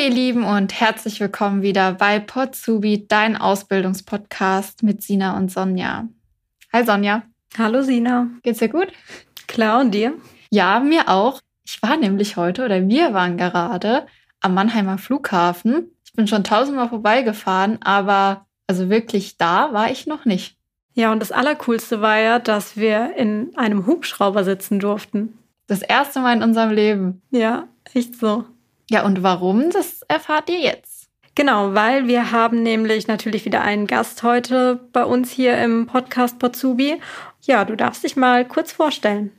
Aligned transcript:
Ihr 0.00 0.08
Lieben 0.08 0.44
und 0.44 0.80
herzlich 0.80 1.20
willkommen 1.20 1.60
wieder 1.60 1.92
bei 1.92 2.20
Potsubi, 2.20 3.06
dein 3.06 3.36
Ausbildungspodcast 3.36 4.82
mit 4.82 5.02
Sina 5.02 5.36
und 5.36 5.52
Sonja. 5.52 6.08
Hi 6.72 6.86
Sonja. 6.86 7.24
Hallo 7.58 7.82
Sina. 7.82 8.28
Geht's 8.42 8.60
dir 8.60 8.70
gut? 8.70 8.88
Klar 9.46 9.78
und 9.78 9.90
dir? 9.90 10.14
Ja, 10.48 10.80
mir 10.80 11.10
auch. 11.10 11.42
Ich 11.66 11.82
war 11.82 11.98
nämlich 11.98 12.38
heute 12.38 12.64
oder 12.64 12.88
wir 12.88 13.12
waren 13.12 13.36
gerade 13.36 14.06
am 14.40 14.54
Mannheimer 14.54 14.96
Flughafen. 14.96 15.90
Ich 16.06 16.14
bin 16.14 16.26
schon 16.26 16.44
tausendmal 16.44 16.88
vorbeigefahren, 16.88 17.78
aber 17.82 18.46
also 18.66 18.88
wirklich 18.88 19.36
da 19.36 19.74
war 19.74 19.90
ich 19.90 20.06
noch 20.06 20.24
nicht. 20.24 20.56
Ja, 20.94 21.12
und 21.12 21.20
das 21.20 21.30
Allercoolste 21.30 22.00
war 22.00 22.18
ja, 22.18 22.38
dass 22.38 22.78
wir 22.78 23.16
in 23.16 23.54
einem 23.54 23.86
Hubschrauber 23.86 24.44
sitzen 24.44 24.80
durften. 24.80 25.36
Das 25.66 25.82
erste 25.82 26.20
Mal 26.20 26.38
in 26.38 26.42
unserem 26.42 26.70
Leben. 26.70 27.20
Ja, 27.30 27.68
echt 27.92 28.16
so. 28.18 28.46
Ja, 28.90 29.04
und 29.04 29.22
warum, 29.22 29.70
das 29.70 30.02
erfahrt 30.08 30.50
ihr 30.50 30.58
jetzt. 30.58 31.06
Genau, 31.36 31.74
weil 31.74 32.08
wir 32.08 32.32
haben 32.32 32.64
nämlich 32.64 33.06
natürlich 33.06 33.44
wieder 33.44 33.62
einen 33.62 33.86
Gast 33.86 34.24
heute 34.24 34.80
bei 34.92 35.04
uns 35.04 35.30
hier 35.30 35.56
im 35.58 35.86
Podcast 35.86 36.40
Potsubi. 36.40 36.96
Ja, 37.42 37.64
du 37.64 37.76
darfst 37.76 38.02
dich 38.02 38.16
mal 38.16 38.44
kurz 38.44 38.72
vorstellen. 38.72 39.30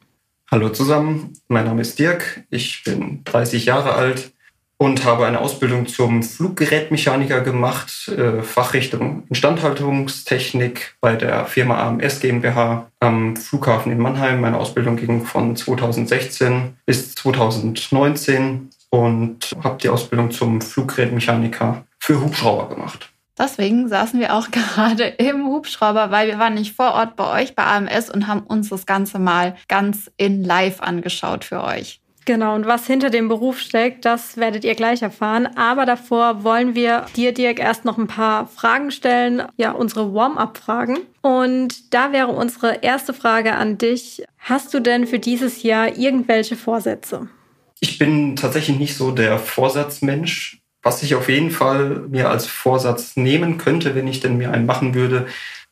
Hallo 0.50 0.70
zusammen, 0.70 1.34
mein 1.50 1.66
Name 1.66 1.82
ist 1.82 2.00
Dirk, 2.00 2.46
ich 2.50 2.84
bin 2.86 3.26
30 3.26 3.66
Jahre 3.66 3.92
alt 3.92 4.32
und 4.78 5.04
habe 5.04 5.26
eine 5.26 5.42
Ausbildung 5.42 5.86
zum 5.86 6.24
Fluggerätmechaniker 6.24 7.42
gemacht, 7.42 8.08
äh, 8.08 8.44
Fachrichtung 8.44 9.24
Instandhaltungstechnik 9.28 10.96
bei 11.02 11.18
der 11.18 11.46
Firma 11.46 11.90
AMS 11.90 12.22
GmbH 12.22 12.90
am 13.02 13.36
Flughafen 13.36 13.92
in 13.92 14.00
Mannheim. 14.00 14.40
Meine 14.40 14.58
Ausbildung 14.58 14.96
ging 14.96 15.26
von 15.26 15.58
2016 15.58 16.78
bis 16.86 17.16
2019 17.16 18.70
und 18.92 19.56
habe 19.64 19.78
die 19.82 19.90
Ausbildung 19.90 20.30
zum 20.30 20.62
Fluggerätmechaniker 20.62 21.86
für 21.98 22.22
Hubschrauber 22.22 22.70
gemacht. 22.70 23.10
Deswegen 23.40 23.88
saßen 23.88 24.20
wir 24.20 24.36
auch 24.36 24.52
gerade 24.52 25.06
im 25.06 25.48
Hubschrauber, 25.48 26.12
weil 26.12 26.28
wir 26.28 26.38
waren 26.38 26.54
nicht 26.54 26.76
vor 26.76 26.94
Ort 26.94 27.16
bei 27.16 27.42
euch 27.42 27.56
bei 27.56 27.64
AMS 27.64 28.12
und 28.12 28.28
haben 28.28 28.42
uns 28.42 28.70
das 28.70 28.86
Ganze 28.86 29.18
mal 29.18 29.56
ganz 29.68 30.12
in 30.18 30.44
live 30.44 30.82
angeschaut 30.82 31.44
für 31.46 31.64
euch. 31.64 32.02
Genau, 32.26 32.54
und 32.54 32.68
was 32.68 32.86
hinter 32.86 33.10
dem 33.10 33.28
Beruf 33.30 33.60
steckt, 33.60 34.06
das 34.06 34.38
werdet 34.38 34.64
ihr 34.64 34.76
gleich 34.76 35.02
erfahren. 35.02 35.48
Aber 35.58 35.88
davor 35.88 36.44
wollen 36.44 36.76
wir 36.76 37.08
dir, 37.16 37.34
Dirk, 37.34 37.60
erst 37.60 37.84
noch 37.84 37.98
ein 37.98 38.06
paar 38.06 38.46
Fragen 38.46 38.92
stellen, 38.92 39.42
ja, 39.58 39.72
unsere 39.72 40.14
Warm-up-Fragen. 40.14 41.00
Und 41.22 41.94
da 41.96 42.12
wäre 42.12 42.28
unsere 42.28 42.84
erste 42.84 43.16
Frage 43.16 43.56
an 43.56 43.80
dich. 43.80 44.24
Hast 44.38 44.72
du 44.74 44.80
denn 44.80 45.08
für 45.08 45.18
dieses 45.18 45.64
Jahr 45.64 45.98
irgendwelche 45.98 46.56
Vorsätze? 46.56 47.28
Ich 47.82 47.98
bin 47.98 48.36
tatsächlich 48.36 48.78
nicht 48.78 48.96
so 48.96 49.12
der 49.12 49.40
Vorsatzmensch. 49.40 50.62
Was 50.84 51.04
ich 51.04 51.16
auf 51.16 51.30
jeden 51.30 51.52
Fall 51.52 52.06
mir 52.10 52.30
als 52.30 52.46
Vorsatz 52.48 53.16
nehmen 53.16 53.58
könnte, 53.58 53.94
wenn 53.96 54.08
ich 54.08 54.20
denn 54.20 54.38
mir 54.38 54.52
einen 54.52 54.66
machen 54.66 54.94
würde, 54.94 55.28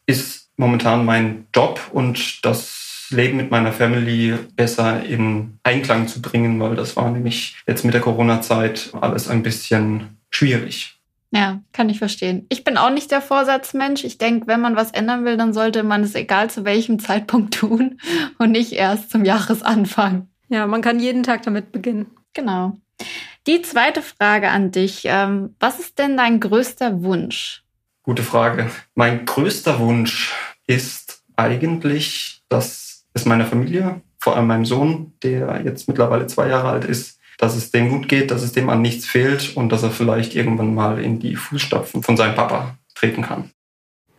ist 0.05 0.49
momentan 0.57 1.05
mein 1.05 1.47
Job 1.55 1.79
und 1.93 2.43
das 2.45 3.07
Leben 3.11 3.37
mit 3.37 3.51
meiner 3.51 3.71
Family 3.71 4.35
besser 4.55 5.03
in 5.03 5.59
Einklang 5.63 6.07
zu 6.07 6.21
bringen, 6.21 6.59
weil 6.59 6.75
das 6.75 6.95
war 6.95 7.09
nämlich 7.09 7.55
jetzt 7.67 7.85
mit 7.85 7.93
der 7.93 8.01
Corona-Zeit 8.01 8.91
alles 8.99 9.27
ein 9.27 9.41
bisschen 9.43 10.17
schwierig. 10.29 10.99
Ja, 11.31 11.61
kann 11.73 11.89
ich 11.89 11.99
verstehen. 11.99 12.47
Ich 12.49 12.63
bin 12.63 12.77
auch 12.77 12.89
nicht 12.89 13.11
der 13.11 13.21
Vorsatzmensch. 13.21 14.03
Ich 14.03 14.17
denke, 14.17 14.47
wenn 14.47 14.61
man 14.61 14.75
was 14.75 14.91
ändern 14.91 15.25
will, 15.25 15.37
dann 15.37 15.53
sollte 15.53 15.83
man 15.83 16.03
es 16.03 16.15
egal 16.15 16.49
zu 16.49 16.65
welchem 16.65 16.97
Zeitpunkt 16.97 17.53
tun 17.59 17.99
und 18.39 18.51
nicht 18.51 18.73
erst 18.73 19.11
zum 19.11 19.25
Jahresanfang. 19.25 20.27
Ja, 20.49 20.67
man 20.67 20.81
kann 20.81 20.99
jeden 20.99 21.23
Tag 21.23 21.43
damit 21.43 21.71
beginnen. 21.71 22.07
Genau. 22.33 22.77
Die 23.47 23.61
zweite 23.61 24.01
Frage 24.01 24.49
an 24.49 24.71
dich. 24.71 25.03
Ähm, 25.05 25.55
was 25.59 25.79
ist 25.79 25.97
denn 25.99 26.17
dein 26.17 26.39
größter 26.39 27.01
Wunsch? 27.03 27.63
Gute 28.03 28.23
Frage. 28.23 28.69
Mein 28.95 29.25
größter 29.25 29.79
Wunsch 29.79 30.33
ist 30.67 31.23
eigentlich, 31.35 32.43
dass 32.49 33.05
es 33.13 33.25
meiner 33.25 33.45
Familie, 33.45 34.01
vor 34.19 34.35
allem 34.35 34.47
meinem 34.47 34.65
Sohn, 34.65 35.13
der 35.23 35.61
jetzt 35.63 35.87
mittlerweile 35.87 36.27
zwei 36.27 36.47
Jahre 36.49 36.69
alt 36.69 36.85
ist, 36.85 37.19
dass 37.37 37.55
es 37.55 37.71
dem 37.71 37.89
gut 37.89 38.09
geht, 38.09 38.31
dass 38.31 38.43
es 38.43 38.51
dem 38.51 38.69
an 38.69 38.81
nichts 38.81 39.05
fehlt 39.05 39.55
und 39.55 39.71
dass 39.71 39.83
er 39.83 39.91
vielleicht 39.91 40.35
irgendwann 40.35 40.73
mal 40.73 40.99
in 40.99 41.19
die 41.19 41.35
Fußstapfen 41.35 42.03
von 42.03 42.17
seinem 42.17 42.35
Papa 42.35 42.77
treten 42.95 43.21
kann. 43.21 43.51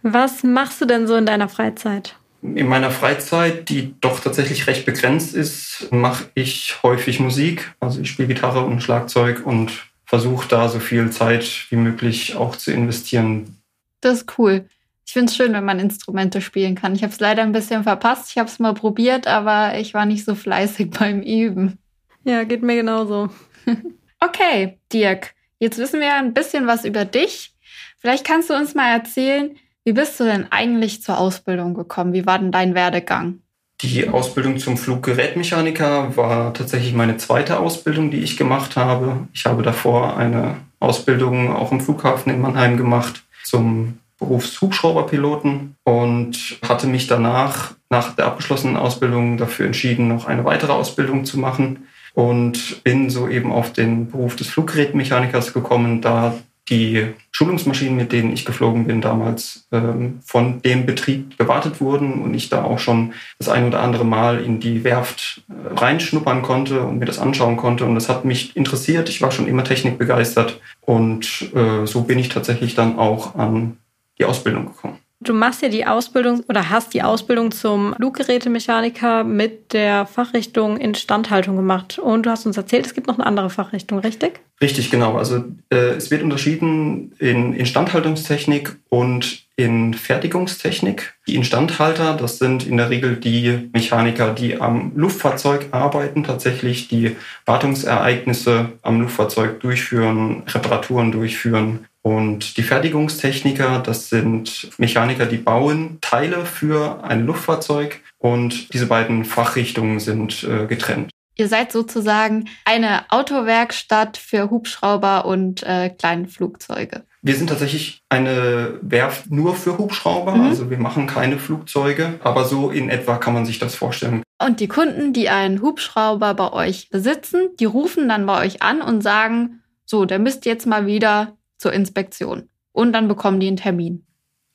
Was 0.03 0.43
machst 0.43 0.81
du 0.81 0.87
denn 0.87 1.07
so 1.07 1.17
in 1.17 1.27
deiner 1.27 1.49
Freizeit? 1.49 2.17
In 2.43 2.69
meiner 2.69 2.91
Freizeit, 2.91 3.69
die 3.69 3.95
doch 4.01 4.21
tatsächlich 4.21 4.67
recht 4.67 4.87
begrenzt 4.87 5.35
ist, 5.35 5.89
mache 5.91 6.31
ich 6.35 6.83
häufig 6.83 7.21
Musik. 7.21 7.75
Also 7.81 8.01
ich 8.01 8.11
spiele 8.11 8.29
Gitarre 8.29 8.65
und 8.65 8.83
Schlagzeug 8.83 9.45
und 9.45 9.73
versuche 10.07 10.49
da 10.49 10.69
so 10.69 10.81
viel 10.81 11.11
Zeit 11.11 11.67
wie 11.69 11.77
möglich 11.77 12.37
auch 12.37 12.57
zu 12.57 12.73
investieren. 12.73 13.57
Das 14.01 14.23
ist 14.23 14.39
cool. 14.39 14.65
Ich 15.07 15.13
finde 15.13 15.31
es 15.31 15.37
schön, 15.37 15.53
wenn 15.53 15.65
man 15.65 15.81
Instrumente 15.81 16.41
spielen 16.41 16.77
kann. 16.77 16.95
Ich 16.95 17.03
habe 17.03 17.13
es 17.13 17.21
leider 17.21 17.43
ein 17.43 17.53
bisschen 17.53 17.83
verpasst. 17.83 18.31
Ich 18.31 18.39
habe 18.39 18.49
es 18.49 18.59
mal 18.59 18.75
probiert, 18.75 19.27
aber 19.27 19.77
ich 19.79 19.93
war 19.93 20.07
nicht 20.07 20.25
so 20.25 20.35
fleißig 20.35 20.91
beim 20.99 21.21
Üben. 21.21 21.79
Ja, 22.25 22.45
geht 22.45 22.63
mir 22.63 22.77
genauso. 22.77 23.29
okay, 24.21 24.79
Dirk, 24.93 25.35
jetzt 25.59 25.79
wissen 25.79 26.01
wir 26.01 26.15
ein 26.15 26.33
bisschen 26.33 26.67
was 26.67 26.85
über 26.85 27.05
dich. 27.05 27.53
Vielleicht 27.99 28.27
kannst 28.27 28.51
du 28.51 28.55
uns 28.55 28.75
mal 28.75 28.91
erzählen, 28.93 29.57
wie 29.85 29.93
bist 29.93 30.21
du 30.21 30.25
denn 30.25 30.47
eigentlich 30.51 31.03
zur 31.03 31.19
Ausbildung 31.19 31.75
gekommen? 31.75 32.13
Wie 32.13 32.27
war 32.27 32.39
denn 32.39 32.53
dein 32.53 32.75
Werdegang? 32.75 33.41
Die 33.83 34.09
Ausbildung 34.09 34.59
zum 34.59 34.77
Fluggerätmechaniker 34.77 36.15
war 36.17 36.53
tatsächlich 36.53 36.93
meine 36.93 37.17
zweite 37.17 37.59
Ausbildung, 37.59 38.11
die 38.11 38.19
ich 38.19 38.37
gemacht 38.37 38.77
habe. 38.77 39.27
Ich 39.33 39.47
habe 39.47 39.63
davor 39.63 40.19
eine 40.19 40.57
Ausbildung 40.81 41.55
auch 41.55 41.73
im 41.73 41.81
Flughafen 41.81 42.31
in 42.31 42.43
Mannheim 42.43 42.77
gemacht 42.77 43.23
zum 43.43 43.99
Berufshubschrauberpiloten 44.19 45.77
und 45.85 46.59
hatte 46.63 46.87
mich 46.87 47.07
danach, 47.07 47.73
nach 47.89 48.15
der 48.15 48.27
abgeschlossenen 48.27 48.77
Ausbildung, 48.77 49.39
dafür 49.39 49.67
entschieden, 49.67 50.09
noch 50.09 50.27
eine 50.27 50.45
weitere 50.45 50.73
Ausbildung 50.73 51.25
zu 51.25 51.39
machen 51.39 51.87
und 52.13 52.85
bin 52.85 53.09
so 53.09 53.29
eben 53.29 53.51
auf 53.51 53.73
den 53.73 54.11
Beruf 54.11 54.37
des 54.37 54.49
Fluggerätmechanikers 54.49 55.55
gekommen, 55.55 56.03
da 56.03 56.35
die 56.71 57.09
Schulungsmaschinen, 57.33 57.97
mit 57.97 58.13
denen 58.13 58.33
ich 58.33 58.45
geflogen 58.45 58.87
bin, 58.87 59.01
damals 59.01 59.67
ähm, 59.73 60.21
von 60.25 60.63
dem 60.63 60.87
Betrieb 60.87 61.37
gewartet 61.37 61.81
wurden 61.81 62.23
und 62.23 62.33
ich 62.33 62.49
da 62.49 62.63
auch 62.63 62.79
schon 62.79 63.13
das 63.39 63.49
ein 63.49 63.67
oder 63.67 63.81
andere 63.81 64.05
Mal 64.05 64.43
in 64.43 64.61
die 64.61 64.85
Werft 64.85 65.43
äh, 65.49 65.75
reinschnuppern 65.75 66.43
konnte 66.43 66.83
und 66.83 66.99
mir 66.99 67.07
das 67.07 67.19
anschauen 67.19 67.57
konnte. 67.57 67.85
Und 67.85 67.97
das 67.97 68.09
hat 68.09 68.25
mich 68.25 68.57
interessiert. 68.57 69.09
Ich 69.09 69.21
war 69.21 69.33
schon 69.33 69.49
immer 69.49 69.65
technikbegeistert 69.65 70.61
und 70.81 71.51
äh, 71.55 71.87
so 71.87 72.03
bin 72.03 72.19
ich 72.19 72.29
tatsächlich 72.29 72.75
dann 72.75 72.99
auch 72.99 73.35
an 73.35 73.77
die 74.19 74.25
Ausbildung 74.25 74.67
gekommen. 74.67 74.99
Du 75.23 75.35
machst 75.35 75.61
ja 75.61 75.69
die 75.69 75.85
Ausbildung 75.85 76.45
oder 76.49 76.71
hast 76.71 76.95
die 76.95 77.03
Ausbildung 77.03 77.51
zum 77.51 77.95
Fluggerätemechaniker 77.95 79.23
mit 79.23 79.75
der 79.75 80.07
Fachrichtung 80.07 80.79
Instandhaltung 80.79 81.57
gemacht. 81.57 81.99
Und 81.99 82.25
du 82.25 82.31
hast 82.31 82.47
uns 82.47 82.57
erzählt, 82.57 82.87
es 82.87 82.95
gibt 82.95 83.07
noch 83.07 83.19
eine 83.19 83.27
andere 83.27 83.51
Fachrichtung, 83.51 83.99
richtig? 83.99 84.41
Richtig, 84.63 84.91
genau. 84.91 85.17
Also 85.17 85.45
äh, 85.71 85.95
es 85.97 86.11
wird 86.11 86.23
unterschieden 86.23 87.13
in 87.19 87.55
Instandhaltungstechnik 87.55 88.77
und 88.91 89.47
in 89.57 89.95
Fertigungstechnik. 89.95 91.15
Die 91.27 91.35
Instandhalter, 91.35 92.15
das 92.15 92.39
sind 92.39 92.67
in 92.67 92.77
der 92.77 92.91
Regel 92.91 93.17
die 93.17 93.71
Mechaniker, 93.73 94.35
die 94.35 94.61
am 94.61 94.93
Luftfahrzeug 94.95 95.69
arbeiten, 95.71 96.25
tatsächlich 96.25 96.89
die 96.89 97.17
Wartungsereignisse 97.47 98.73
am 98.83 99.01
Luftfahrzeug 99.01 99.61
durchführen, 99.61 100.43
Reparaturen 100.47 101.11
durchführen 101.11 101.87
und 102.03 102.57
die 102.57 102.63
Fertigungstechniker, 102.63 103.81
das 103.81 104.09
sind 104.09 104.71
Mechaniker, 104.79 105.27
die 105.27 105.37
bauen 105.37 105.99
Teile 106.01 106.47
für 106.47 107.05
ein 107.05 107.27
Luftfahrzeug 107.27 108.01
und 108.19 108.73
diese 108.73 108.87
beiden 108.87 109.25
Fachrichtungen 109.25 110.01
sind 110.01 110.45
äh, 110.45 110.67
getrennt. 110.67 111.11
Ihr 111.41 111.49
seid 111.49 111.73
sozusagen 111.73 112.51
eine 112.67 113.11
Autowerkstatt 113.11 114.19
für 114.19 114.51
Hubschrauber 114.51 115.25
und 115.25 115.63
äh, 115.63 115.89
kleine 115.89 116.29
Flugzeuge. 116.29 117.05
Wir 117.23 117.35
sind 117.35 117.49
tatsächlich 117.49 118.03
eine 118.11 118.79
Werft 118.83 119.31
nur 119.31 119.55
für 119.55 119.79
Hubschrauber, 119.79 120.35
mhm. 120.35 120.43
also 120.43 120.69
wir 120.69 120.77
machen 120.77 121.07
keine 121.07 121.39
Flugzeuge, 121.39 122.21
aber 122.23 122.45
so 122.45 122.69
in 122.69 122.91
etwa 122.91 123.17
kann 123.17 123.33
man 123.33 123.47
sich 123.47 123.59
das 123.59 123.75
vorstellen. 123.75 124.23
Und 124.39 124.61
die 124.61 124.69
Kunden, 124.69 125.15
die 125.15 125.31
einen 125.31 125.63
Hubschrauber 125.63 126.35
bei 126.35 126.53
euch 126.53 126.91
besitzen, 126.91 127.49
die 127.59 127.65
rufen 127.65 128.07
dann 128.11 128.27
bei 128.27 128.45
euch 128.45 128.61
an 128.61 128.83
und 128.83 129.01
sagen, 129.01 129.63
so, 129.87 130.05
der 130.05 130.19
müsst 130.19 130.45
jetzt 130.45 130.67
mal 130.67 130.85
wieder 130.85 131.39
zur 131.57 131.73
Inspektion. 131.73 132.51
Und 132.73 132.93
dann 132.93 133.09
bekommen 133.09 133.41
die 133.41 133.49
einen 133.49 133.57
Termin. 133.57 134.05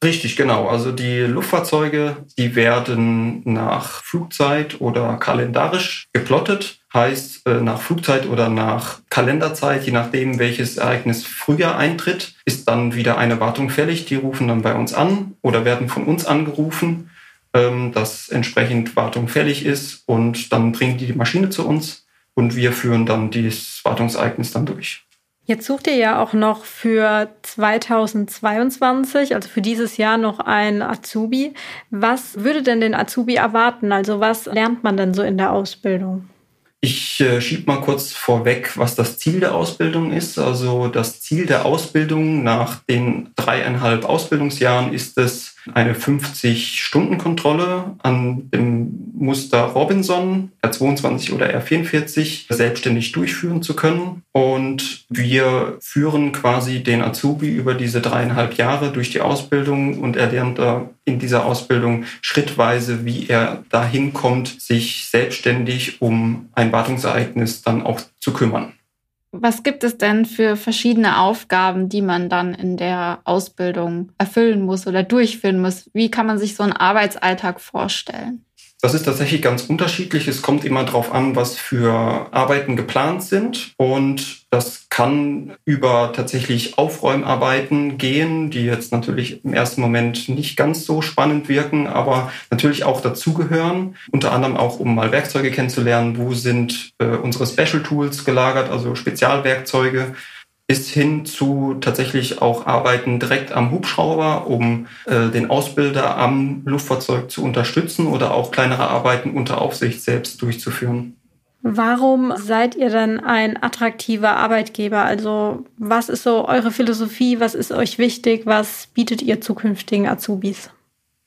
Richtig, 0.03 0.35
genau. 0.35 0.67
Also 0.67 0.91
die 0.91 1.21
Luftfahrzeuge, 1.21 2.17
die 2.37 2.55
werden 2.55 3.41
nach 3.45 4.03
Flugzeit 4.03 4.79
oder 4.81 5.17
kalendarisch 5.17 6.07
geplottet. 6.13 6.79
Heißt, 6.93 7.47
äh, 7.47 7.61
nach 7.61 7.81
Flugzeit 7.81 8.27
oder 8.27 8.49
nach 8.49 9.01
Kalenderzeit, 9.09 9.85
je 9.85 9.91
nachdem, 9.91 10.37
welches 10.37 10.77
Ereignis 10.77 11.25
früher 11.25 11.77
eintritt, 11.77 12.35
ist 12.45 12.67
dann 12.67 12.93
wieder 12.93 13.17
eine 13.17 13.39
Wartung 13.39 13.69
fällig. 13.69 14.05
Die 14.05 14.15
rufen 14.15 14.47
dann 14.47 14.61
bei 14.61 14.75
uns 14.75 14.93
an 14.93 15.35
oder 15.41 15.65
werden 15.65 15.89
von 15.89 16.03
uns 16.03 16.25
angerufen, 16.25 17.09
ähm, 17.53 17.91
dass 17.91 18.29
entsprechend 18.29 18.95
Wartung 18.95 19.27
fällig 19.27 19.65
ist. 19.65 20.03
Und 20.05 20.53
dann 20.53 20.71
bringen 20.71 20.97
die 20.97 21.07
die 21.07 21.13
Maschine 21.13 21.49
zu 21.49 21.67
uns 21.67 22.05
und 22.33 22.55
wir 22.55 22.73
führen 22.73 23.05
dann 23.05 23.31
dieses 23.31 23.83
Wartungsereignis 23.83 24.51
dann 24.51 24.65
durch. 24.65 25.05
Jetzt 25.47 25.67
sucht 25.67 25.85
ihr 25.85 25.95
ja 25.95 26.19
auch 26.19 26.33
noch 26.33 26.65
für 26.65 27.29
2022, 27.43 29.35
also 29.35 29.47
für 29.47 29.61
dieses 29.61 29.97
Jahr 29.97 30.17
noch 30.17 30.39
ein 30.39 30.81
Azubi. 30.81 31.53
Was 31.91 32.43
würde 32.43 32.63
denn 32.63 32.81
den 32.81 32.95
Azubi 32.95 33.35
erwarten? 33.35 33.91
Also 33.91 34.19
was 34.19 34.45
lernt 34.47 34.83
man 34.83 34.97
denn 34.97 35.13
so 35.13 35.21
in 35.21 35.37
der 35.37 35.51
Ausbildung? 35.51 36.27
Ich 36.85 37.19
äh, 37.19 37.41
schiebe 37.41 37.63
mal 37.65 37.81
kurz 37.81 38.13
vorweg, 38.13 38.77
was 38.77 38.93
das 38.93 39.17
Ziel 39.17 39.39
der 39.39 39.55
Ausbildung 39.55 40.13
ist. 40.13 40.37
Also 40.37 40.87
das 40.87 41.19
Ziel 41.19 41.47
der 41.47 41.65
Ausbildung 41.65 42.43
nach 42.43 42.75
den 42.83 43.29
dreieinhalb 43.35 44.05
Ausbildungsjahren 44.05 44.93
ist 44.93 45.17
es, 45.17 45.55
eine 45.73 45.95
50-Stunden-Kontrolle 45.95 47.95
an 48.03 48.51
dem 48.51 49.11
Muster 49.17 49.63
Robinson 49.63 50.51
R22 50.61 51.33
oder 51.33 51.59
R44 51.59 52.53
selbstständig 52.53 53.13
durchführen 53.13 53.63
zu 53.63 53.75
können. 53.75 54.21
Und 54.31 55.07
wir 55.09 55.79
führen 55.81 56.33
quasi 56.33 56.83
den 56.83 57.01
Azubi 57.01 57.49
über 57.49 57.73
diese 57.73 57.99
dreieinhalb 57.99 58.57
Jahre 58.57 58.91
durch 58.91 59.09
die 59.09 59.21
Ausbildung 59.21 60.01
und 60.01 60.17
er 60.17 60.27
da 60.27 60.87
in 61.05 61.19
dieser 61.19 61.45
Ausbildung 61.45 62.05
schrittweise, 62.21 63.05
wie 63.05 63.27
er 63.27 63.63
dahin 63.69 64.13
kommt, 64.13 64.59
sich 64.59 65.07
selbstständig 65.07 66.01
um 66.01 66.49
ein 66.53 66.71
Wartungsereignis 66.71 67.61
dann 67.61 67.83
auch 67.83 68.01
zu 68.19 68.33
kümmern. 68.33 68.73
Was 69.31 69.63
gibt 69.63 69.83
es 69.83 69.97
denn 69.97 70.25
für 70.25 70.55
verschiedene 70.55 71.19
Aufgaben, 71.19 71.89
die 71.89 72.01
man 72.01 72.29
dann 72.29 72.53
in 72.53 72.77
der 72.77 73.19
Ausbildung 73.25 74.13
erfüllen 74.17 74.61
muss 74.61 74.87
oder 74.87 75.03
durchführen 75.03 75.59
muss? 75.59 75.89
Wie 75.93 76.09
kann 76.09 76.25
man 76.25 76.37
sich 76.37 76.55
so 76.55 76.63
einen 76.63 76.73
Arbeitsalltag 76.73 77.59
vorstellen? 77.59 78.45
Das 78.85 78.93
ist 78.93 79.05
tatsächlich 79.05 79.41
ganz 79.41 79.63
unterschiedlich. 79.63 80.27
Es 80.27 80.43
kommt 80.43 80.63
immer 80.63 80.83
darauf 80.83 81.11
an, 81.11 81.35
was 81.35 81.57
für 81.57 82.27
Arbeiten 82.29 82.75
geplant 82.75 83.23
sind. 83.23 83.73
Und 83.77 84.45
das 84.51 84.85
kann 84.91 85.53
über 85.65 86.13
tatsächlich 86.15 86.77
Aufräumarbeiten 86.77 87.97
gehen, 87.97 88.51
die 88.51 88.63
jetzt 88.63 88.91
natürlich 88.91 89.43
im 89.43 89.55
ersten 89.55 89.81
Moment 89.81 90.29
nicht 90.29 90.55
ganz 90.55 90.85
so 90.85 91.01
spannend 91.01 91.49
wirken, 91.49 91.87
aber 91.87 92.31
natürlich 92.51 92.83
auch 92.83 93.01
dazugehören. 93.01 93.95
Unter 94.11 94.31
anderem 94.31 94.55
auch, 94.55 94.79
um 94.79 94.93
mal 94.93 95.11
Werkzeuge 95.11 95.49
kennenzulernen. 95.49 96.19
Wo 96.19 96.35
sind 96.35 96.91
äh, 96.99 97.07
unsere 97.07 97.47
Special 97.47 97.81
Tools 97.81 98.23
gelagert, 98.23 98.69
also 98.69 98.93
Spezialwerkzeuge? 98.93 100.13
Bis 100.67 100.89
hin 100.89 101.25
zu 101.25 101.75
tatsächlich 101.79 102.41
auch 102.41 102.65
Arbeiten 102.65 103.19
direkt 103.19 103.51
am 103.51 103.71
Hubschrauber, 103.71 104.47
um 104.47 104.87
äh, 105.05 105.29
den 105.29 105.49
Ausbilder 105.49 106.17
am 106.17 106.63
Luftfahrzeug 106.65 107.29
zu 107.29 107.43
unterstützen 107.43 108.07
oder 108.07 108.33
auch 108.33 108.51
kleinere 108.51 108.87
Arbeiten 108.87 109.31
unter 109.31 109.61
Aufsicht 109.61 110.01
selbst 110.01 110.41
durchzuführen. 110.41 111.15
Warum 111.67 112.33
seid 112.35 112.75
ihr 112.75 112.89
denn 112.89 113.19
ein 113.19 113.61
attraktiver 113.61 114.37
Arbeitgeber? 114.37 115.03
Also 115.03 115.65
was 115.77 116.09
ist 116.09 116.21
so 116.21 116.47
eure 116.47 116.69
Philosophie? 116.69 117.39
Was 117.39 117.55
ist 117.55 117.71
euch 117.71 117.97
wichtig? 117.97 118.45
Was 118.45 118.87
bietet 118.93 119.23
ihr 119.23 119.41
zukünftigen 119.41 120.07
Azubis? 120.07 120.69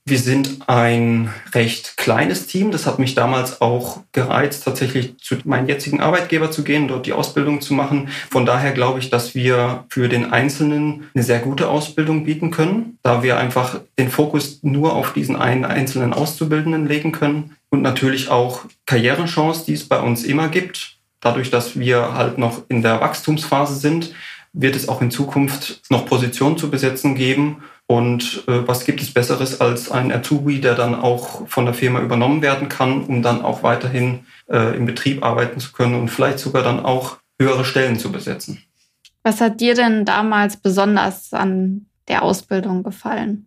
Wir 0.09 0.19
sind 0.19 0.67
ein 0.69 1.29
recht 1.53 1.99
kleines 1.99 2.47
Team. 2.47 2.71
Das 2.71 2.87
hat 2.87 2.99
mich 2.99 3.15
damals 3.15 3.61
auch 3.61 4.01
gereizt, 4.13 4.65
tatsächlich 4.65 5.19
zu 5.19 5.37
meinem 5.45 5.69
jetzigen 5.69 6.01
Arbeitgeber 6.01 6.51
zu 6.51 6.65
gehen, 6.65 6.89
dort 6.89 7.05
die 7.05 7.13
Ausbildung 7.13 7.61
zu 7.61 7.75
machen. 7.75 8.09
Von 8.31 8.47
daher 8.47 8.73
glaube 8.73 9.01
ich, 9.01 9.11
dass 9.11 9.35
wir 9.35 9.85
für 9.91 10.09
den 10.09 10.33
Einzelnen 10.33 11.11
eine 11.15 11.23
sehr 11.23 11.41
gute 11.41 11.69
Ausbildung 11.69 12.25
bieten 12.25 12.51
können, 12.51 12.97
da 13.03 13.23
wir 13.23 13.37
einfach 13.37 13.83
den 13.99 14.09
Fokus 14.09 14.61
nur 14.63 14.95
auf 14.95 15.13
diesen 15.13 15.37
einen 15.37 15.67
einzelnen 15.67 16.15
Auszubildenden 16.15 16.89
legen 16.89 17.13
können 17.13 17.57
und 17.69 17.83
natürlich 17.83 18.31
auch 18.31 18.65
Karrierechancen, 18.87 19.67
die 19.67 19.75
es 19.75 19.87
bei 19.87 20.01
uns 20.01 20.25
immer 20.25 20.49
gibt. 20.49 20.97
Dadurch, 21.21 21.51
dass 21.51 21.79
wir 21.79 22.15
halt 22.15 22.39
noch 22.39 22.63
in 22.71 22.81
der 22.81 23.03
Wachstumsphase 23.03 23.75
sind, 23.75 24.15
wird 24.55 24.75
es 24.75 24.89
auch 24.89 25.03
in 25.03 25.11
Zukunft 25.11 25.83
noch 25.91 26.07
Positionen 26.07 26.57
zu 26.57 26.71
besetzen 26.71 27.15
geben 27.15 27.59
und 27.91 28.45
äh, 28.47 28.69
was 28.69 28.85
gibt 28.85 29.01
es 29.01 29.15
Besseres 29.15 29.63
als 29.63 29.91
ein 29.91 30.13
Azubi, 30.13 30.61
der 30.61 30.75
dann 30.75 30.95
auch 30.95 31.49
von 31.49 31.65
der 31.65 31.73
Firma 31.73 32.03
übernommen 32.03 32.43
werden 32.43 32.69
kann, 32.69 33.05
um 33.05 33.23
dann 33.23 33.41
auch 33.41 33.63
weiterhin 33.63 34.27
äh, 34.47 34.77
im 34.77 34.85
Betrieb 34.85 35.25
arbeiten 35.25 35.59
zu 35.59 35.73
können 35.73 35.95
und 35.95 36.09
vielleicht 36.11 36.39
sogar 36.39 36.63
dann 36.63 36.85
auch 36.85 37.17
höhere 37.41 37.65
Stellen 37.65 37.99
zu 37.99 38.13
besetzen. 38.13 38.63
Was 39.23 39.41
hat 39.41 39.63
dir 39.63 39.75
denn 39.75 40.05
damals 40.05 40.59
besonders 40.59 41.33
an 41.33 41.87
der 42.09 42.23
Ausbildung 42.23 42.83
gefallen? 42.83 43.47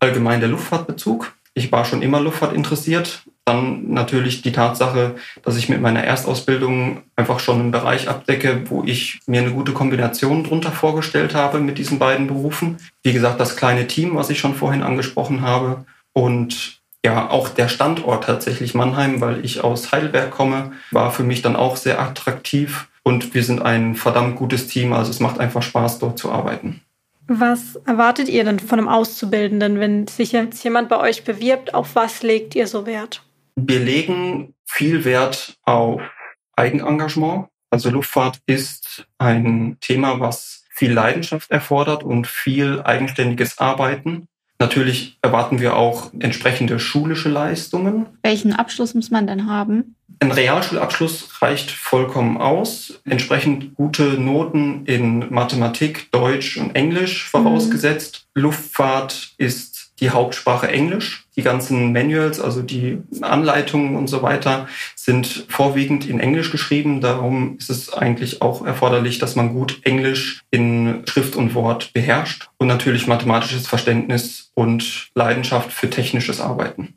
Allgemein 0.00 0.40
der 0.40 0.48
Luftfahrtbezug. 0.48 1.32
Ich 1.54 1.72
war 1.72 1.84
schon 1.84 2.02
immer 2.02 2.20
Luftfahrt 2.20 2.54
interessiert, 2.54 3.22
dann 3.48 3.92
natürlich 3.92 4.42
die 4.42 4.52
Tatsache, 4.52 5.16
dass 5.42 5.56
ich 5.56 5.68
mit 5.68 5.80
meiner 5.80 6.04
Erstausbildung 6.04 7.02
einfach 7.16 7.40
schon 7.40 7.60
einen 7.60 7.70
Bereich 7.70 8.08
abdecke, 8.08 8.64
wo 8.68 8.84
ich 8.84 9.20
mir 9.26 9.40
eine 9.40 9.52
gute 9.52 9.72
Kombination 9.72 10.44
drunter 10.44 10.70
vorgestellt 10.70 11.34
habe 11.34 11.58
mit 11.60 11.78
diesen 11.78 11.98
beiden 11.98 12.26
Berufen. 12.26 12.76
Wie 13.02 13.12
gesagt, 13.12 13.40
das 13.40 13.56
kleine 13.56 13.86
Team, 13.86 14.16
was 14.16 14.30
ich 14.30 14.38
schon 14.38 14.54
vorhin 14.54 14.82
angesprochen 14.82 15.40
habe. 15.40 15.86
Und 16.12 16.80
ja, 17.04 17.30
auch 17.30 17.48
der 17.48 17.68
Standort 17.68 18.24
tatsächlich 18.24 18.74
Mannheim, 18.74 19.20
weil 19.20 19.44
ich 19.44 19.64
aus 19.64 19.92
Heidelberg 19.92 20.30
komme, 20.30 20.72
war 20.90 21.10
für 21.10 21.22
mich 21.22 21.40
dann 21.42 21.56
auch 21.56 21.76
sehr 21.76 22.00
attraktiv. 22.00 22.88
Und 23.02 23.32
wir 23.34 23.44
sind 23.44 23.62
ein 23.62 23.94
verdammt 23.94 24.36
gutes 24.36 24.66
Team, 24.66 24.92
also 24.92 25.10
es 25.10 25.20
macht 25.20 25.40
einfach 25.40 25.62
Spaß, 25.62 26.00
dort 26.00 26.18
zu 26.18 26.30
arbeiten. 26.30 26.82
Was 27.30 27.76
erwartet 27.84 28.30
ihr 28.30 28.42
denn 28.42 28.58
von 28.58 28.78
einem 28.78 28.88
Auszubildenden, 28.88 29.78
wenn 29.78 30.06
sich 30.06 30.32
jetzt 30.32 30.64
jemand 30.64 30.88
bei 30.88 30.98
euch 30.98 31.24
bewirbt? 31.24 31.74
Auf 31.74 31.94
was 31.94 32.22
legt 32.22 32.54
ihr 32.54 32.66
so 32.66 32.86
Wert? 32.86 33.22
Wir 33.54 33.80
legen 33.80 34.54
viel 34.64 35.04
Wert 35.04 35.58
auf 35.64 36.00
Eigenengagement. 36.56 37.48
Also 37.70 37.90
Luftfahrt 37.90 38.40
ist 38.46 39.06
ein 39.18 39.76
Thema, 39.80 40.20
was 40.20 40.64
viel 40.70 40.92
Leidenschaft 40.92 41.50
erfordert 41.50 42.02
und 42.02 42.26
viel 42.26 42.80
eigenständiges 42.80 43.58
Arbeiten. 43.58 44.28
Natürlich 44.60 45.18
erwarten 45.22 45.60
wir 45.60 45.76
auch 45.76 46.12
entsprechende 46.18 46.80
schulische 46.80 47.28
Leistungen. 47.28 48.06
Welchen 48.22 48.52
Abschluss 48.52 48.94
muss 48.94 49.10
man 49.10 49.26
denn 49.26 49.48
haben? 49.48 49.94
Ein 50.20 50.32
Realschulabschluss 50.32 51.40
reicht 51.42 51.70
vollkommen 51.70 52.38
aus. 52.38 53.00
Entsprechend 53.04 53.76
gute 53.76 54.02
Noten 54.20 54.84
in 54.84 55.32
Mathematik, 55.32 56.10
Deutsch 56.10 56.56
und 56.56 56.74
Englisch 56.74 57.28
vorausgesetzt. 57.28 58.26
Mhm. 58.34 58.42
Luftfahrt 58.42 59.34
ist 59.38 59.77
die 60.00 60.10
Hauptsprache 60.10 60.68
Englisch. 60.68 61.26
Die 61.36 61.42
ganzen 61.42 61.92
Manuals, 61.92 62.40
also 62.40 62.62
die 62.62 62.98
Anleitungen 63.20 63.96
und 63.96 64.08
so 64.08 64.22
weiter, 64.22 64.68
sind 64.96 65.46
vorwiegend 65.48 66.08
in 66.08 66.20
Englisch 66.20 66.50
geschrieben. 66.50 67.00
Darum 67.00 67.56
ist 67.58 67.70
es 67.70 67.92
eigentlich 67.92 68.42
auch 68.42 68.64
erforderlich, 68.64 69.18
dass 69.18 69.36
man 69.36 69.52
gut 69.52 69.80
Englisch 69.82 70.42
in 70.50 71.02
Schrift 71.06 71.36
und 71.36 71.54
Wort 71.54 71.92
beherrscht 71.92 72.48
und 72.58 72.66
natürlich 72.66 73.06
mathematisches 73.06 73.66
Verständnis 73.66 74.50
und 74.54 75.10
Leidenschaft 75.14 75.72
für 75.72 75.90
technisches 75.90 76.40
Arbeiten. 76.40 76.94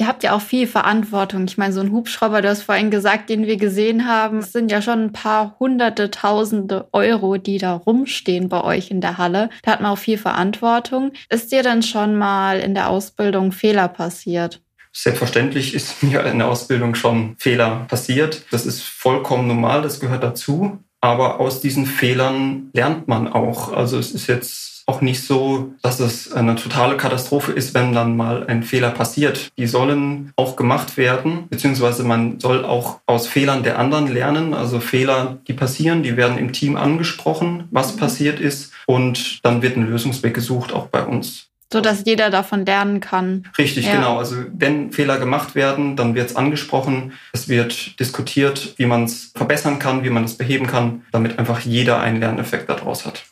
Ihr 0.00 0.06
habt 0.06 0.22
ja 0.22 0.36
auch 0.36 0.40
viel 0.40 0.68
Verantwortung. 0.68 1.46
Ich 1.46 1.58
meine, 1.58 1.72
so 1.72 1.80
ein 1.80 1.90
Hubschrauber, 1.90 2.40
du 2.40 2.48
hast 2.48 2.62
vorhin 2.62 2.92
gesagt, 2.92 3.28
den 3.30 3.46
wir 3.46 3.56
gesehen 3.56 4.06
haben, 4.06 4.38
es 4.38 4.52
sind 4.52 4.70
ja 4.70 4.80
schon 4.80 5.06
ein 5.06 5.12
paar 5.12 5.56
hunderte, 5.58 6.12
tausende 6.12 6.88
Euro, 6.92 7.36
die 7.36 7.58
da 7.58 7.74
rumstehen 7.74 8.48
bei 8.48 8.62
euch 8.62 8.92
in 8.92 9.00
der 9.00 9.18
Halle. 9.18 9.50
Da 9.64 9.72
hat 9.72 9.80
man 9.80 9.90
auch 9.90 9.98
viel 9.98 10.16
Verantwortung. 10.16 11.10
Ist 11.30 11.50
dir 11.50 11.64
denn 11.64 11.82
schon 11.82 12.16
mal 12.16 12.60
in 12.60 12.74
der 12.74 12.90
Ausbildung 12.90 13.50
Fehler 13.50 13.88
passiert? 13.88 14.62
Selbstverständlich 14.92 15.74
ist 15.74 16.00
mir 16.04 16.24
in 16.26 16.38
der 16.38 16.48
Ausbildung 16.48 16.94
schon 16.94 17.34
Fehler 17.40 17.86
passiert. 17.88 18.44
Das 18.52 18.66
ist 18.66 18.82
vollkommen 18.82 19.48
normal, 19.48 19.82
das 19.82 19.98
gehört 19.98 20.22
dazu. 20.22 20.78
Aber 21.00 21.40
aus 21.40 21.60
diesen 21.60 21.86
Fehlern 21.86 22.70
lernt 22.72 23.08
man 23.08 23.26
auch. 23.26 23.72
Also 23.72 23.98
es 23.98 24.12
ist 24.12 24.28
jetzt 24.28 24.67
auch 24.88 25.02
nicht 25.02 25.22
so, 25.22 25.74
dass 25.82 26.00
es 26.00 26.32
eine 26.32 26.56
totale 26.56 26.96
Katastrophe 26.96 27.52
ist, 27.52 27.74
wenn 27.74 27.92
dann 27.92 28.16
mal 28.16 28.46
ein 28.46 28.62
Fehler 28.62 28.90
passiert. 28.90 29.50
Die 29.58 29.66
sollen 29.66 30.32
auch 30.36 30.56
gemacht 30.56 30.96
werden, 30.96 31.46
beziehungsweise 31.50 32.04
man 32.04 32.40
soll 32.40 32.64
auch 32.64 33.00
aus 33.06 33.26
Fehlern 33.26 33.62
der 33.62 33.78
anderen 33.78 34.12
lernen. 34.12 34.54
Also 34.54 34.80
Fehler, 34.80 35.38
die 35.46 35.52
passieren, 35.52 36.02
die 36.02 36.16
werden 36.16 36.38
im 36.38 36.52
Team 36.52 36.76
angesprochen, 36.76 37.64
was 37.70 37.94
mhm. 37.94 37.98
passiert 37.98 38.40
ist 38.40 38.72
und 38.86 39.44
dann 39.44 39.60
wird 39.60 39.76
ein 39.76 39.88
Lösungsweg 39.88 40.32
gesucht, 40.32 40.72
auch 40.72 40.86
bei 40.86 41.04
uns. 41.04 41.48
So 41.70 41.82
dass 41.82 42.04
jeder 42.06 42.30
davon 42.30 42.64
lernen 42.64 43.00
kann. 43.00 43.46
Richtig, 43.58 43.84
ja. 43.84 43.96
genau. 43.96 44.16
Also 44.16 44.36
wenn 44.54 44.90
Fehler 44.90 45.18
gemacht 45.18 45.54
werden, 45.54 45.96
dann 45.96 46.14
wird 46.14 46.30
es 46.30 46.36
angesprochen. 46.36 47.12
Es 47.34 47.50
wird 47.50 48.00
diskutiert, 48.00 48.72
wie 48.78 48.86
man 48.86 49.04
es 49.04 49.32
verbessern 49.34 49.78
kann, 49.78 50.02
wie 50.02 50.08
man 50.08 50.24
es 50.24 50.38
beheben 50.38 50.66
kann, 50.66 51.02
damit 51.12 51.38
einfach 51.38 51.60
jeder 51.60 52.00
einen 52.00 52.20
Lerneffekt 52.20 52.70
daraus 52.70 53.04
hat. 53.04 53.24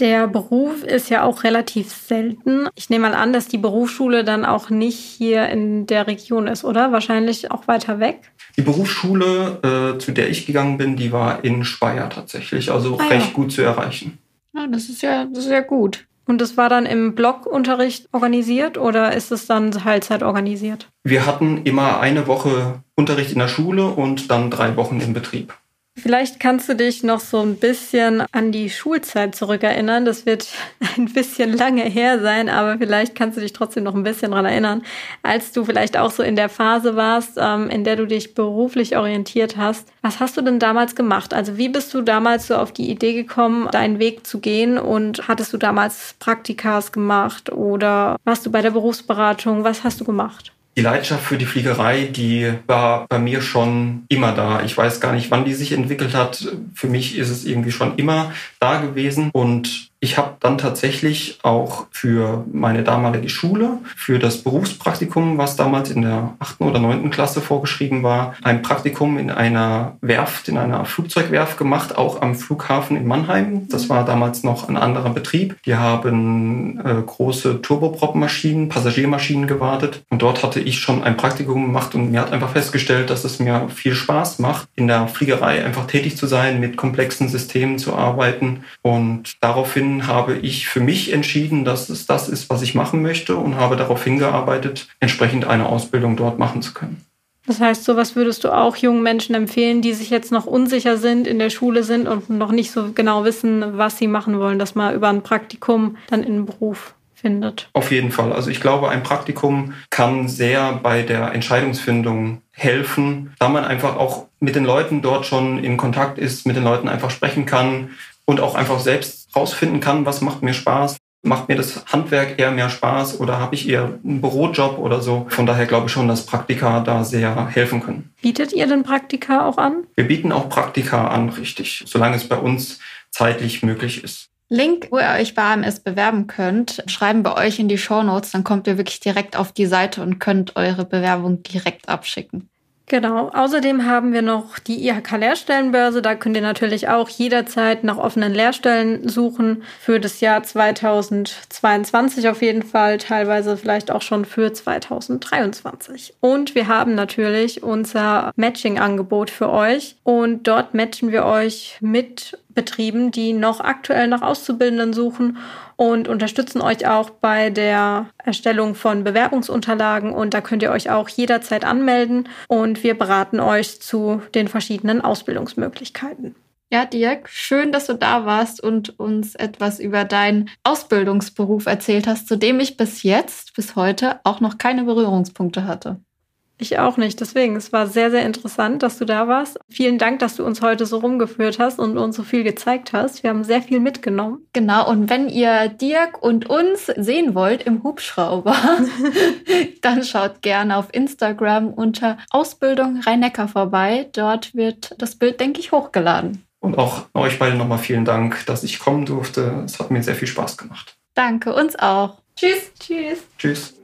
Der 0.00 0.28
Beruf 0.28 0.84
ist 0.84 1.10
ja 1.10 1.24
auch 1.24 1.42
relativ 1.42 1.92
selten. 1.92 2.68
Ich 2.76 2.88
nehme 2.88 3.08
mal 3.08 3.16
an, 3.16 3.32
dass 3.32 3.48
die 3.48 3.58
Berufsschule 3.58 4.22
dann 4.22 4.44
auch 4.44 4.70
nicht 4.70 4.98
hier 4.98 5.48
in 5.48 5.86
der 5.86 6.06
Region 6.06 6.46
ist, 6.46 6.64
oder? 6.64 6.92
Wahrscheinlich 6.92 7.50
auch 7.50 7.66
weiter 7.66 7.98
weg. 7.98 8.30
Die 8.56 8.62
Berufsschule, 8.62 9.94
äh, 9.96 9.98
zu 9.98 10.12
der 10.12 10.30
ich 10.30 10.46
gegangen 10.46 10.78
bin, 10.78 10.96
die 10.96 11.10
war 11.10 11.44
in 11.44 11.64
Speyer 11.64 12.08
tatsächlich, 12.10 12.70
also 12.70 12.98
ah, 12.98 13.06
recht 13.08 13.28
ja. 13.28 13.32
gut 13.32 13.50
zu 13.50 13.62
erreichen. 13.62 14.18
Ja, 14.54 14.66
das 14.68 14.88
ist 14.88 15.02
ja, 15.02 15.24
das 15.24 15.44
ist 15.44 15.50
ja 15.50 15.60
gut. 15.60 16.06
Und 16.26 16.40
das 16.40 16.56
war 16.56 16.68
dann 16.68 16.84
im 16.84 17.14
Blockunterricht 17.14 18.08
organisiert 18.12 18.76
oder 18.76 19.14
ist 19.14 19.32
es 19.32 19.46
dann 19.46 19.70
Teilzeit 19.70 20.22
organisiert? 20.22 20.88
Wir 21.02 21.24
hatten 21.24 21.62
immer 21.64 22.00
eine 22.00 22.26
Woche 22.26 22.82
Unterricht 22.94 23.32
in 23.32 23.38
der 23.38 23.48
Schule 23.48 23.86
und 23.86 24.30
dann 24.30 24.50
drei 24.50 24.76
Wochen 24.76 25.00
im 25.00 25.14
Betrieb. 25.14 25.54
Vielleicht 26.00 26.38
kannst 26.38 26.68
du 26.68 26.76
dich 26.76 27.02
noch 27.02 27.18
so 27.18 27.40
ein 27.40 27.56
bisschen 27.56 28.22
an 28.32 28.52
die 28.52 28.70
Schulzeit 28.70 29.34
zurückerinnern. 29.34 30.04
Das 30.04 30.26
wird 30.26 30.48
ein 30.96 31.06
bisschen 31.12 31.52
lange 31.52 31.82
her 31.82 32.20
sein, 32.20 32.48
aber 32.48 32.78
vielleicht 32.78 33.14
kannst 33.14 33.36
du 33.36 33.40
dich 33.40 33.52
trotzdem 33.52 33.84
noch 33.84 33.94
ein 33.94 34.04
bisschen 34.04 34.30
dran 34.30 34.44
erinnern, 34.44 34.82
als 35.22 35.52
du 35.52 35.64
vielleicht 35.64 35.96
auch 35.96 36.10
so 36.10 36.22
in 36.22 36.36
der 36.36 36.48
Phase 36.48 36.94
warst, 36.96 37.32
ähm, 37.36 37.68
in 37.68 37.84
der 37.84 37.96
du 37.96 38.06
dich 38.06 38.34
beruflich 38.34 38.96
orientiert 38.96 39.56
hast. 39.56 39.88
Was 40.02 40.20
hast 40.20 40.36
du 40.36 40.42
denn 40.42 40.58
damals 40.58 40.94
gemacht? 40.94 41.34
Also 41.34 41.56
wie 41.56 41.68
bist 41.68 41.92
du 41.94 42.02
damals 42.02 42.46
so 42.46 42.56
auf 42.56 42.72
die 42.72 42.90
Idee 42.90 43.14
gekommen, 43.14 43.68
deinen 43.70 43.98
Weg 43.98 44.26
zu 44.26 44.38
gehen 44.38 44.78
und 44.78 45.26
hattest 45.26 45.52
du 45.52 45.56
damals 45.56 46.14
Praktikas 46.18 46.92
gemacht 46.92 47.50
oder 47.52 48.16
warst 48.24 48.46
du 48.46 48.50
bei 48.50 48.62
der 48.62 48.70
Berufsberatung? 48.70 49.64
Was 49.64 49.84
hast 49.84 50.00
du 50.00 50.04
gemacht? 50.04 50.52
Die 50.78 50.84
Leidenschaft 50.84 51.24
für 51.24 51.38
die 51.38 51.44
Fliegerei, 51.44 52.04
die 52.04 52.52
war 52.68 53.08
bei 53.08 53.18
mir 53.18 53.42
schon 53.42 54.04
immer 54.08 54.30
da. 54.30 54.62
Ich 54.62 54.78
weiß 54.78 55.00
gar 55.00 55.12
nicht, 55.12 55.28
wann 55.28 55.44
die 55.44 55.54
sich 55.54 55.72
entwickelt 55.72 56.14
hat. 56.14 56.46
Für 56.72 56.86
mich 56.86 57.18
ist 57.18 57.30
es 57.30 57.44
irgendwie 57.44 57.72
schon 57.72 57.96
immer 57.96 58.32
da 58.60 58.80
gewesen 58.80 59.30
und 59.32 59.87
ich 60.00 60.16
habe 60.16 60.36
dann 60.38 60.58
tatsächlich 60.58 61.40
auch 61.42 61.86
für 61.90 62.44
meine 62.52 62.84
damalige 62.84 63.28
Schule, 63.28 63.78
für 63.96 64.20
das 64.20 64.38
Berufspraktikum, 64.44 65.38
was 65.38 65.56
damals 65.56 65.90
in 65.90 66.02
der 66.02 66.34
achten 66.38 66.64
oder 66.64 66.78
neunten 66.78 67.10
Klasse 67.10 67.40
vorgeschrieben 67.40 68.04
war, 68.04 68.34
ein 68.42 68.62
Praktikum 68.62 69.18
in 69.18 69.30
einer 69.30 69.96
Werft, 70.00 70.48
in 70.48 70.56
einer 70.56 70.84
Flugzeugwerft 70.84 71.58
gemacht, 71.58 71.98
auch 71.98 72.22
am 72.22 72.36
Flughafen 72.36 72.96
in 72.96 73.08
Mannheim. 73.08 73.66
Das 73.68 73.88
war 73.88 74.04
damals 74.04 74.44
noch 74.44 74.68
ein 74.68 74.76
anderer 74.76 75.10
Betrieb. 75.10 75.56
Die 75.64 75.74
haben 75.74 76.80
äh, 76.84 77.02
große 77.04 77.60
Turbopropmaschinen, 77.60 78.68
Passagiermaschinen 78.68 79.48
gewartet. 79.48 80.04
Und 80.10 80.22
dort 80.22 80.44
hatte 80.44 80.60
ich 80.60 80.78
schon 80.78 81.02
ein 81.02 81.16
Praktikum 81.16 81.64
gemacht 81.64 81.96
und 81.96 82.12
mir 82.12 82.20
hat 82.20 82.32
einfach 82.32 82.50
festgestellt, 82.50 83.10
dass 83.10 83.24
es 83.24 83.40
mir 83.40 83.68
viel 83.68 83.94
Spaß 83.94 84.38
macht, 84.38 84.68
in 84.76 84.86
der 84.86 85.08
Fliegerei 85.08 85.64
einfach 85.64 85.88
tätig 85.88 86.16
zu 86.16 86.28
sein, 86.28 86.60
mit 86.60 86.76
komplexen 86.76 87.28
Systemen 87.28 87.78
zu 87.78 87.96
arbeiten. 87.96 88.64
Und 88.82 89.36
daraufhin 89.40 89.87
daraufhin 89.88 90.06
habe 90.06 90.34
ich 90.36 90.68
für 90.68 90.80
mich 90.80 91.12
entschieden, 91.12 91.64
dass 91.64 91.88
es 91.88 92.06
das 92.06 92.28
ist, 92.28 92.50
was 92.50 92.62
ich 92.62 92.74
machen 92.74 93.02
möchte 93.02 93.36
und 93.36 93.56
habe 93.56 93.76
darauf 93.76 94.04
hingearbeitet, 94.04 94.88
entsprechend 95.00 95.46
eine 95.46 95.66
Ausbildung 95.66 96.16
dort 96.16 96.38
machen 96.38 96.62
zu 96.62 96.74
können. 96.74 97.04
Das 97.46 97.60
heißt, 97.60 97.84
sowas 97.84 98.14
würdest 98.14 98.44
du 98.44 98.50
auch 98.50 98.76
jungen 98.76 99.02
Menschen 99.02 99.34
empfehlen, 99.34 99.80
die 99.80 99.94
sich 99.94 100.10
jetzt 100.10 100.32
noch 100.32 100.44
unsicher 100.44 100.98
sind, 100.98 101.26
in 101.26 101.38
der 101.38 101.48
Schule 101.48 101.82
sind 101.82 102.06
und 102.06 102.28
noch 102.28 102.52
nicht 102.52 102.70
so 102.70 102.92
genau 102.92 103.24
wissen, 103.24 103.78
was 103.78 103.96
sie 103.96 104.06
machen 104.06 104.38
wollen, 104.38 104.58
dass 104.58 104.74
man 104.74 104.94
über 104.94 105.08
ein 105.08 105.22
Praktikum 105.22 105.96
dann 106.10 106.22
in 106.22 106.34
einen 106.34 106.46
Beruf 106.46 106.94
findet. 107.14 107.70
Auf 107.72 107.90
jeden 107.90 108.12
Fall. 108.12 108.32
Also 108.34 108.50
ich 108.50 108.60
glaube, 108.60 108.90
ein 108.90 109.02
Praktikum 109.02 109.72
kann 109.88 110.28
sehr 110.28 110.74
bei 110.82 111.02
der 111.02 111.32
Entscheidungsfindung 111.32 112.42
helfen, 112.52 113.32
da 113.38 113.48
man 113.48 113.64
einfach 113.64 113.96
auch 113.96 114.26
mit 114.40 114.54
den 114.54 114.64
Leuten 114.64 115.00
dort 115.00 115.24
schon 115.24 115.64
in 115.64 115.78
Kontakt 115.78 116.18
ist, 116.18 116.46
mit 116.46 116.54
den 116.54 116.64
Leuten 116.64 116.88
einfach 116.88 117.10
sprechen 117.10 117.46
kann 117.46 117.90
und 118.28 118.40
auch 118.40 118.54
einfach 118.54 118.78
selbst 118.78 119.34
rausfinden 119.34 119.80
kann, 119.80 120.04
was 120.04 120.20
macht 120.20 120.42
mir 120.42 120.52
Spaß. 120.52 120.98
Macht 121.22 121.48
mir 121.48 121.56
das 121.56 121.84
Handwerk 121.86 122.38
eher 122.38 122.50
mehr 122.50 122.68
Spaß 122.68 123.20
oder 123.20 123.40
habe 123.40 123.54
ich 123.54 123.68
eher 123.68 123.98
einen 124.04 124.20
Bürojob 124.20 124.78
oder 124.78 125.00
so? 125.00 125.26
Von 125.30 125.46
daher 125.46 125.64
glaube 125.64 125.86
ich 125.86 125.92
schon, 125.92 126.08
dass 126.08 126.26
Praktika 126.26 126.80
da 126.80 127.04
sehr 127.04 127.48
helfen 127.48 127.82
können. 127.82 128.12
Bietet 128.20 128.52
ihr 128.52 128.66
denn 128.66 128.82
Praktika 128.82 129.46
auch 129.46 129.56
an? 129.56 129.86
Wir 129.96 130.06
bieten 130.06 130.30
auch 130.30 130.50
Praktika 130.50 131.08
an, 131.08 131.30
richtig, 131.30 131.84
solange 131.86 132.16
es 132.16 132.28
bei 132.28 132.36
uns 132.36 132.80
zeitlich 133.10 133.62
möglich 133.62 134.04
ist. 134.04 134.28
Link, 134.50 134.88
wo 134.90 134.98
ihr 134.98 135.16
euch 135.18 135.34
bei 135.34 135.42
AMS 135.42 135.80
bewerben 135.80 136.26
könnt, 136.26 136.84
schreiben 136.86 137.24
wir 137.24 137.34
euch 137.36 137.58
in 137.58 137.68
die 137.68 137.78
Show 137.78 138.02
Notes. 138.02 138.32
Dann 138.32 138.44
kommt 138.44 138.66
ihr 138.66 138.76
wirklich 138.76 139.00
direkt 139.00 139.36
auf 139.36 139.52
die 139.52 139.66
Seite 139.66 140.02
und 140.02 140.18
könnt 140.18 140.54
eure 140.56 140.84
Bewerbung 140.84 141.42
direkt 141.42 141.88
abschicken. 141.88 142.50
Genau. 142.88 143.28
Außerdem 143.28 143.84
haben 143.84 144.14
wir 144.14 144.22
noch 144.22 144.58
die 144.58 144.88
IHK 144.88 145.18
Lehrstellenbörse. 145.18 146.00
Da 146.00 146.14
könnt 146.14 146.36
ihr 146.36 146.42
natürlich 146.42 146.88
auch 146.88 147.08
jederzeit 147.10 147.84
nach 147.84 147.98
offenen 147.98 148.32
Lehrstellen 148.32 149.08
suchen. 149.08 149.62
Für 149.78 150.00
das 150.00 150.20
Jahr 150.20 150.42
2022 150.42 152.28
auf 152.28 152.40
jeden 152.40 152.62
Fall, 152.62 152.96
teilweise 152.96 153.58
vielleicht 153.58 153.90
auch 153.90 154.02
schon 154.02 154.24
für 154.24 154.52
2023. 154.52 156.14
Und 156.20 156.54
wir 156.54 156.66
haben 156.66 156.94
natürlich 156.94 157.62
unser 157.62 158.32
Matching-Angebot 158.36 159.30
für 159.30 159.50
euch. 159.50 159.96
Und 160.02 160.48
dort 160.48 160.72
matchen 160.72 161.12
wir 161.12 161.26
euch 161.26 161.76
mit 161.80 162.38
Betrieben, 162.58 163.12
die 163.12 163.34
noch 163.34 163.60
aktuell 163.60 164.08
nach 164.08 164.22
Auszubildenden 164.22 164.92
suchen 164.92 165.38
und 165.76 166.08
unterstützen 166.08 166.60
euch 166.60 166.88
auch 166.88 167.10
bei 167.10 167.50
der 167.50 168.06
Erstellung 168.18 168.74
von 168.74 169.04
Bewerbungsunterlagen. 169.04 170.12
Und 170.12 170.34
da 170.34 170.40
könnt 170.40 170.64
ihr 170.64 170.72
euch 170.72 170.90
auch 170.90 171.08
jederzeit 171.08 171.64
anmelden 171.64 172.28
und 172.48 172.82
wir 172.82 172.98
beraten 172.98 173.38
euch 173.38 173.80
zu 173.80 174.22
den 174.34 174.48
verschiedenen 174.48 175.00
Ausbildungsmöglichkeiten. 175.00 176.34
Ja, 176.72 176.84
Dirk, 176.84 177.28
schön, 177.28 177.70
dass 177.70 177.86
du 177.86 177.94
da 177.94 178.26
warst 178.26 178.60
und 178.60 178.98
uns 178.98 179.36
etwas 179.36 179.78
über 179.78 180.04
deinen 180.04 180.50
Ausbildungsberuf 180.64 181.66
erzählt 181.66 182.08
hast, 182.08 182.26
zu 182.26 182.36
dem 182.36 182.58
ich 182.58 182.76
bis 182.76 183.04
jetzt, 183.04 183.54
bis 183.54 183.76
heute 183.76 184.18
auch 184.24 184.40
noch 184.40 184.58
keine 184.58 184.82
Berührungspunkte 184.82 185.64
hatte. 185.64 186.00
Ich 186.60 186.78
auch 186.78 186.96
nicht. 186.96 187.20
Deswegen, 187.20 187.54
es 187.54 187.72
war 187.72 187.86
sehr, 187.86 188.10
sehr 188.10 188.26
interessant, 188.26 188.82
dass 188.82 188.98
du 188.98 189.04
da 189.04 189.28
warst. 189.28 189.58
Vielen 189.68 189.96
Dank, 189.96 190.18
dass 190.18 190.34
du 190.34 190.44
uns 190.44 190.60
heute 190.60 190.86
so 190.86 190.98
rumgeführt 190.98 191.58
hast 191.60 191.78
und 191.78 191.96
uns 191.96 192.16
so 192.16 192.24
viel 192.24 192.42
gezeigt 192.42 192.92
hast. 192.92 193.22
Wir 193.22 193.30
haben 193.30 193.44
sehr 193.44 193.62
viel 193.62 193.78
mitgenommen. 193.78 194.46
Genau. 194.52 194.88
Und 194.88 195.08
wenn 195.08 195.28
ihr 195.28 195.68
Dirk 195.68 196.20
und 196.20 196.50
uns 196.50 196.86
sehen 196.86 197.34
wollt 197.36 197.62
im 197.62 197.84
Hubschrauber, 197.84 198.56
dann 199.82 200.02
schaut 200.02 200.42
gerne 200.42 200.76
auf 200.76 200.88
Instagram 200.92 201.72
unter 201.72 202.18
Ausbildung 202.30 203.00
Rhein-Neckar 203.06 203.48
vorbei. 203.48 204.08
Dort 204.12 204.54
wird 204.54 204.94
das 204.98 205.14
Bild, 205.14 205.40
denke 205.40 205.60
ich, 205.60 205.70
hochgeladen. 205.70 206.44
Und 206.60 206.76
auch 206.76 207.04
euch 207.14 207.38
beide 207.38 207.56
nochmal 207.56 207.78
vielen 207.78 208.04
Dank, 208.04 208.44
dass 208.46 208.64
ich 208.64 208.80
kommen 208.80 209.06
durfte. 209.06 209.62
Es 209.64 209.78
hat 209.78 209.92
mir 209.92 210.02
sehr 210.02 210.16
viel 210.16 210.28
Spaß 210.28 210.56
gemacht. 210.56 210.96
Danke, 211.14 211.54
uns 211.54 211.78
auch. 211.78 212.18
Tschüss. 212.36 212.72
Tschüss. 212.78 213.18
Tschüss. 213.38 213.77